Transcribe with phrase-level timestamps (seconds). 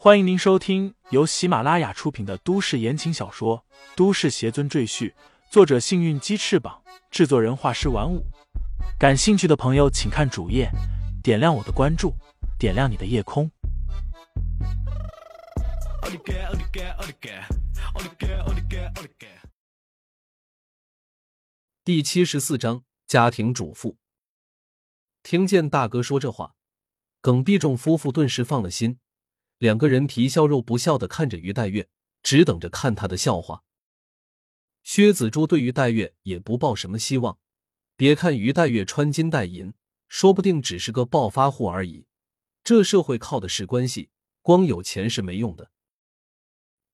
[0.00, 3.64] 欢迎您收听由喜马拉雅出品的都市言情小说
[3.96, 5.10] 《都市邪尊赘婿》，
[5.50, 8.24] 作者：幸运鸡翅膀，制作人：画师玩五。
[8.96, 10.70] 感兴趣的朋友，请看主页，
[11.20, 12.14] 点亮我的关注，
[12.60, 13.50] 点亮你的夜空。
[21.82, 23.96] 第七十四章家庭主妇。
[25.24, 26.54] 听见大哥说这话，
[27.20, 29.00] 耿必仲夫妇顿时放了心。
[29.58, 31.88] 两个人皮笑肉不笑的看着于黛月，
[32.22, 33.64] 只等着看他的笑话。
[34.82, 37.38] 薛子珠对于黛月也不抱什么希望。
[37.96, 39.74] 别看于黛月穿金戴银，
[40.08, 42.06] 说不定只是个暴发户而已。
[42.62, 44.10] 这社会靠的是关系，
[44.40, 45.72] 光有钱是没用的。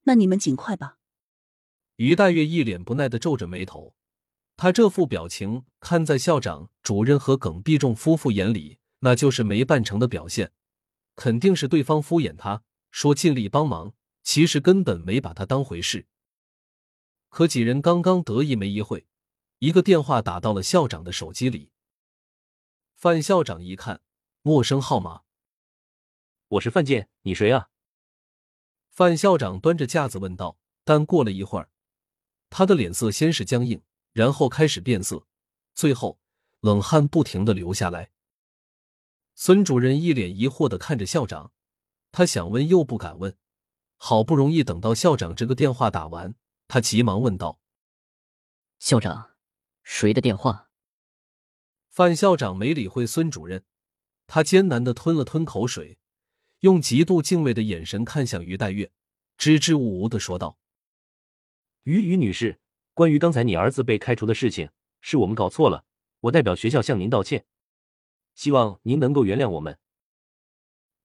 [0.03, 0.97] 那你们尽快吧。
[1.97, 3.95] 于黛月一脸不耐的皱着眉头，
[4.57, 10.51] 她这副表情看在校长、主任和耿必仲夫妇眼里，那就是没办成的表现。
[11.15, 13.93] 肯定是对方敷衍他，说尽力帮忙，
[14.23, 16.07] 其实根本没把他当回事。
[17.29, 19.07] 可几人刚刚得意没一会，
[19.59, 21.71] 一个电话打到了校长的手机里。
[22.95, 24.01] 范校长一看，
[24.41, 25.23] 陌生号码，
[26.47, 27.69] 我是范建，你谁啊？
[28.89, 30.57] 范校长端着架子问道。
[30.87, 31.71] 但过了一会儿，
[32.51, 33.81] 他的脸色先是僵硬，
[34.13, 35.25] 然后开始变色，
[35.73, 36.19] 最后
[36.59, 38.11] 冷汗不停的流下来。
[39.37, 41.51] 孙主任一脸疑惑的看着校长，
[42.13, 43.37] 他想问又不敢问。
[43.97, 46.35] 好不容易等到校长这个电话打完，
[46.69, 47.59] 他急忙问道
[48.79, 49.31] ：“校长，
[49.83, 50.69] 谁的电话？”
[51.91, 53.65] 范校长没理会孙主任，
[54.25, 55.97] 他艰难的吞了吞口水，
[56.59, 58.91] 用极度敬畏的眼神看向于黛月，
[59.37, 60.57] 支支吾吾的说道
[61.83, 62.59] ：“于于女士，
[62.93, 64.69] 关于刚才你儿子被开除的事情，
[65.01, 65.85] 是我们搞错了，
[66.21, 67.45] 我代表学校向您道歉。”
[68.35, 69.79] 希望您能够原谅我们。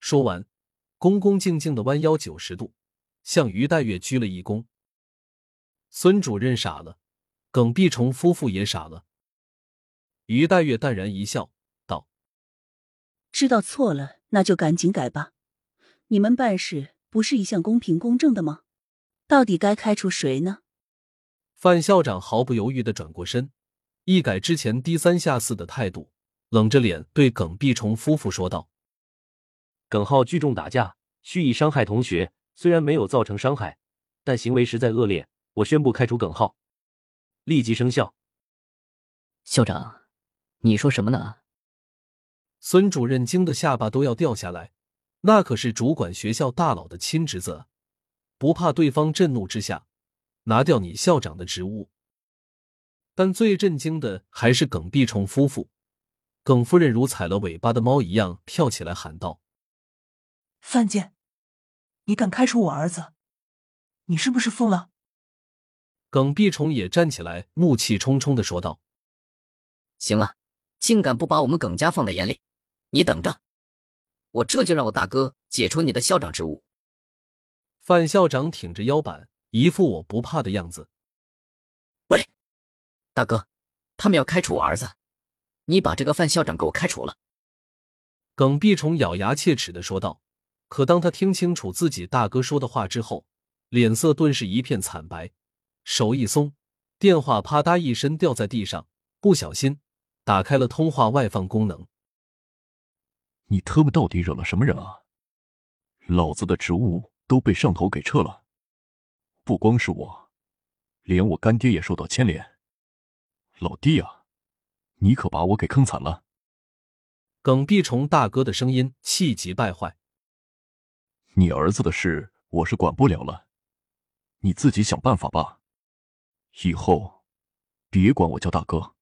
[0.00, 0.44] 说完，
[0.98, 2.74] 恭恭敬敬的弯腰九十度，
[3.22, 4.66] 向于黛月鞠了一躬。
[5.88, 6.98] 孙主任傻了，
[7.50, 9.04] 耿碧崇夫妇也傻了。
[10.26, 11.50] 于黛月淡然一笑，
[11.86, 12.06] 道
[13.32, 15.32] ：“知道错了，那就赶紧改吧。
[16.08, 18.62] 你们办事不是一向公平公正的吗？
[19.26, 20.58] 到底该开除谁呢？”
[21.54, 23.50] 范校长毫不犹豫的转过身，
[24.04, 26.12] 一改之前低三下四的态度。
[26.50, 28.68] 冷着脸对耿碧崇夫妇说道
[29.88, 33.78] ：“耿浩聚众打架，蓄意伤害同学，虽然没有造成伤害，
[34.24, 35.28] 但行为实在恶劣。
[35.54, 36.56] 我宣布开除耿浩，
[37.44, 38.14] 立即生效。”
[39.44, 40.02] 校长，
[40.58, 41.36] 你说什么呢？
[42.58, 44.72] 孙主任惊得下巴都要掉下来，
[45.20, 47.66] 那可是主管学校大佬的亲侄子，
[48.38, 49.86] 不怕对方震怒之下
[50.44, 51.90] 拿掉你校长的职务。
[53.14, 55.68] 但最震惊的还是耿碧崇夫妇。
[56.42, 59.40] 耿夫人如踩了尾巴的猫一样跳起来喊道
[60.60, 61.14] ：“范建，
[62.04, 63.12] 你敢开除我儿子？
[64.06, 64.90] 你是不是疯了？”
[66.08, 68.80] 耿碧虫也站起来，怒气冲冲的说道
[69.98, 70.36] ：“行了，
[70.78, 72.40] 竟敢不把我们耿家放在眼里，
[72.90, 73.40] 你等着，
[74.30, 76.64] 我这就让我大哥解除你的校长职务。”
[77.80, 80.88] 范校长挺着腰板，一副我不怕的样子。
[82.08, 82.26] “喂，
[83.12, 83.46] 大哥，
[83.96, 84.90] 他们要开除我儿子。”
[85.66, 87.16] 你把这个范校长给我开除了！
[88.34, 90.20] 耿碧虫咬牙切齿的说道。
[90.68, 93.26] 可当他听清楚自己大哥说的话之后，
[93.70, 95.32] 脸色顿时一片惨白，
[95.82, 96.54] 手一松，
[96.96, 98.86] 电话啪嗒一声掉在地上，
[99.18, 99.80] 不小心
[100.22, 101.88] 打开了通话外放功能。
[103.46, 105.00] 你特么到底惹了什么人啊？
[106.06, 108.44] 老子的职务都被上头给撤了，
[109.42, 110.30] 不光是我，
[111.02, 112.58] 连我干爹也受到牵连。
[113.58, 114.19] 老弟啊！
[115.02, 116.24] 你可把我给坑惨了！
[117.40, 119.96] 耿碧虫大哥的声音气急败坏。
[121.34, 123.46] 你儿子的事我是管不了了，
[124.40, 125.60] 你自己想办法吧。
[126.64, 127.24] 以后
[127.88, 128.94] 别管我叫大哥。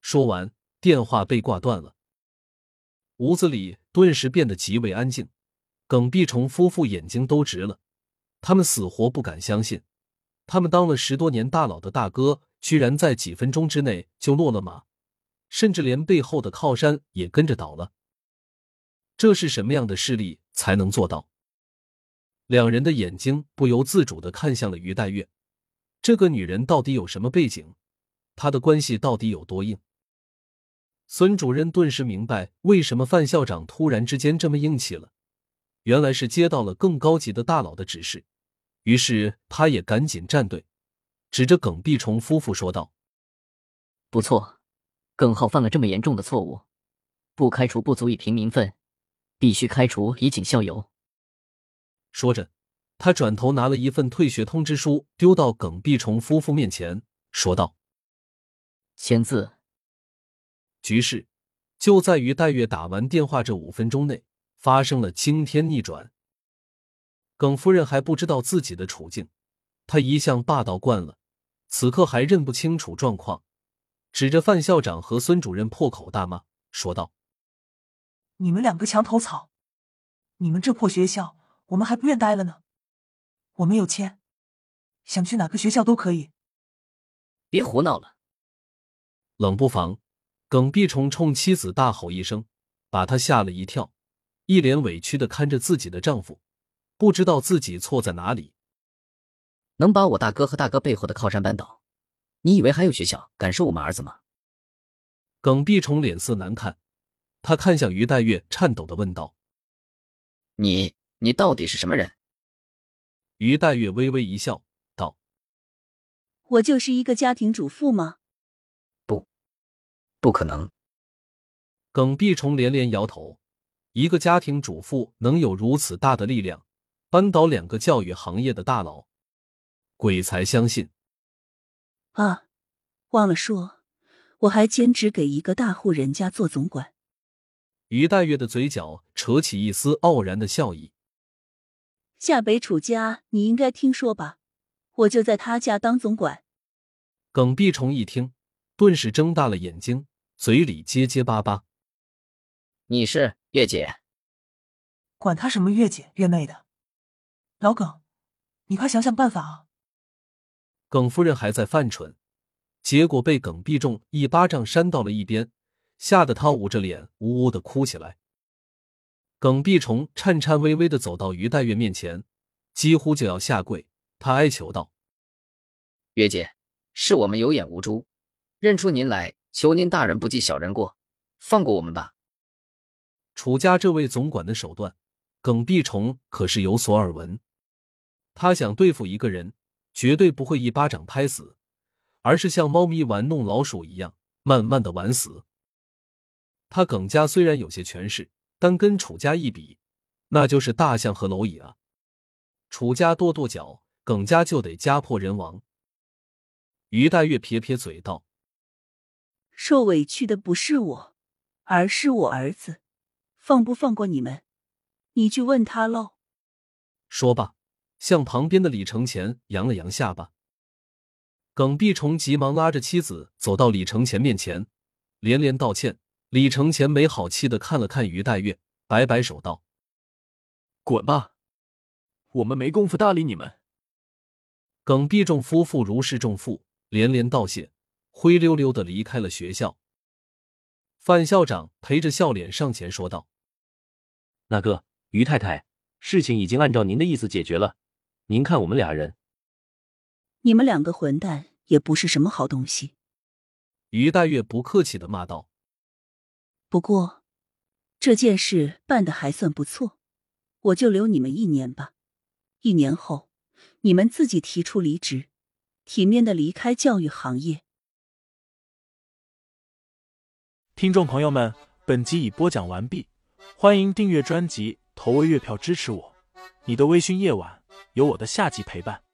[0.00, 1.94] 说完，电话被挂断了。
[3.16, 5.28] 屋子里顿时变得极为安静。
[5.86, 7.78] 耿碧虫夫妇眼睛都直了，
[8.40, 9.82] 他们死活不敢相信，
[10.46, 12.40] 他们当了十多年大佬的大哥。
[12.60, 14.84] 居然在几分钟之内就落了马，
[15.48, 17.92] 甚至连背后的靠山也跟着倒了。
[19.16, 21.28] 这是什么样的势力才能做到？
[22.46, 25.28] 两人的眼睛不由自主的看向了于黛月，
[26.00, 27.74] 这个女人到底有什么背景？
[28.36, 29.78] 她的关系到底有多硬？
[31.06, 35.10] 孙主任顿时明白为什么范校长突然之间这么硬气了，
[35.82, 38.24] 原来是接到了更高级的大佬的指示，
[38.84, 40.64] 于是他也赶紧站队。
[41.30, 42.92] 指着耿碧虫夫妇说道
[44.10, 44.60] ：“不错，
[45.16, 46.62] 耿浩犯了这么严重的错误，
[47.34, 48.74] 不开除不足以平民愤，
[49.38, 50.90] 必须开除以儆效尤。”
[52.10, 52.50] 说着，
[52.96, 57.76] 他转头拿了一份退学通知书，丢到耿碧虫夫妇面前，说道
[58.96, 59.52] ：“签字。”
[60.80, 61.26] 局势
[61.78, 64.24] 就在于戴月打完电话这五分钟内
[64.56, 66.10] 发生了惊天逆转。
[67.36, 69.28] 耿夫人还不知道自己的处境，
[69.88, 71.16] 她一向霸道惯了，
[71.68, 73.42] 此刻还认不清楚状况，
[74.12, 77.10] 指着范校长和孙主任破口大骂，说道
[78.36, 79.48] ：“你们两个墙头草！
[80.36, 81.38] 你们这破学校，
[81.68, 82.60] 我们还不愿待了呢。
[83.54, 84.20] 我们有钱，
[85.06, 86.32] 想去哪个学校都可以。
[87.48, 88.14] 别胡闹了！”
[89.38, 89.98] 冷不防，
[90.48, 92.44] 耿碧虫冲妻子大吼一声，
[92.90, 93.94] 把她吓了一跳，
[94.44, 96.42] 一脸委屈的看着自己的丈夫。
[96.98, 98.52] 不知道自己错在哪里，
[99.78, 101.82] 能把我大哥和大哥背后的靠山扳倒？
[102.42, 104.20] 你以为还有学校敢收我们儿子吗？
[105.40, 106.78] 耿碧虫脸色难看，
[107.42, 109.34] 他看向于黛月，颤抖的问道
[110.56, 112.12] ：“你，你到底是什么人？”
[113.38, 114.62] 于黛月微微一笑，
[114.94, 115.16] 道
[116.44, 118.18] ：“我就是一个家庭主妇吗
[119.06, 119.26] ？”“不，
[120.20, 120.70] 不可能。”
[121.92, 123.40] 耿碧虫连连摇头，
[123.92, 126.64] 一个家庭主妇能有如此大的力量？
[127.10, 129.07] 扳倒两个教育行业的大佬，
[129.98, 130.90] 鬼才相信。
[132.12, 132.44] 啊，
[133.10, 133.80] 忘了说，
[134.38, 136.94] 我还兼职给一个大户人家做总管。
[137.88, 140.92] 于黛月的嘴角扯起一丝傲然的笑意。
[142.18, 144.38] 夏北楚家，你应该听说吧？
[144.94, 146.44] 我就在他家当总管。
[147.32, 148.32] 耿碧虫一听，
[148.76, 150.06] 顿时睁大了眼睛，
[150.36, 151.64] 嘴里结结巴巴
[152.86, 154.00] ：“你是月姐？
[155.18, 156.66] 管他什么月姐月妹的。”
[157.58, 158.02] 老耿，
[158.66, 159.67] 你快想想办法啊！
[160.88, 162.16] 耿夫人还在犯蠢，
[162.82, 165.50] 结果被耿必仲一巴掌扇到了一边，
[165.98, 168.16] 吓得她捂着脸呜呜的哭起来。
[169.38, 172.24] 耿必虫颤颤巍巍的走到于黛月面前，
[172.74, 173.86] 几乎就要下跪，
[174.18, 174.90] 他哀求道
[176.14, 176.54] ：“月姐，
[176.92, 178.06] 是我们有眼无珠，
[178.58, 180.96] 认出您来，求您大人不计小人过，
[181.38, 182.14] 放过我们吧。”
[183.36, 184.96] 楚家这位总管的手段，
[185.40, 187.38] 耿必虫可是有所耳闻。
[188.34, 189.52] 他想对付一个人，
[189.98, 191.56] 绝对不会一巴掌拍死，
[192.22, 194.14] 而是像猫咪玩弄老鼠一样，
[194.44, 195.42] 慢慢的玩死。
[196.68, 198.30] 他耿家虽然有些权势，
[198.60, 199.80] 但跟楚家一比，
[200.28, 201.78] 那就是大象和蝼蚁啊！
[202.70, 205.62] 楚家跺跺脚，耿家就得家破人亡。
[206.90, 208.22] 于黛月撇撇嘴道
[209.50, 211.16] ：“受委屈的不是我，
[211.64, 212.80] 而是我儿子，
[213.36, 214.44] 放不放过你们，
[215.14, 216.10] 你去问他喽。”
[217.10, 217.57] 说罢。
[217.98, 220.30] 向旁边的李承前扬了扬下巴，
[221.54, 224.66] 耿碧虫急忙拉着妻子走到李承前面前，
[225.20, 225.98] 连连道歉。
[226.30, 229.62] 李承前没好气的看了看于黛月，摆摆手道
[230.84, 231.32] ：“滚吧，
[232.32, 233.54] 我们没工夫搭理你们。”
[234.84, 237.72] 耿碧仲夫妇如释重负，连连道谢，
[238.10, 239.78] 灰溜溜的离开了学校。
[240.98, 243.26] 范校长陪着笑脸上前说道
[244.48, 245.64] ：“那个于太太，
[245.98, 247.76] 事情已经按照您的意思解决了。”
[248.30, 249.16] 您看，我们俩人，
[250.42, 252.92] 你们两个混蛋也不是什么好东西。”
[253.88, 255.48] 于大月不客气的骂道。
[256.68, 257.22] “不过
[257.98, 259.96] 这件事办的还算不错，
[260.60, 261.94] 我就留你们一年吧。
[262.60, 263.30] 一年后，
[263.80, 265.30] 你们自己提出离职，
[265.86, 267.62] 体面的离开教育行业。”
[270.76, 271.54] 听众朋友们，
[271.86, 273.08] 本集已播讲完毕，
[273.56, 276.14] 欢迎订阅专辑，投喂月票支持我。
[276.66, 277.57] 你的微醺夜晚。
[277.94, 279.07] 有我的下集陪伴。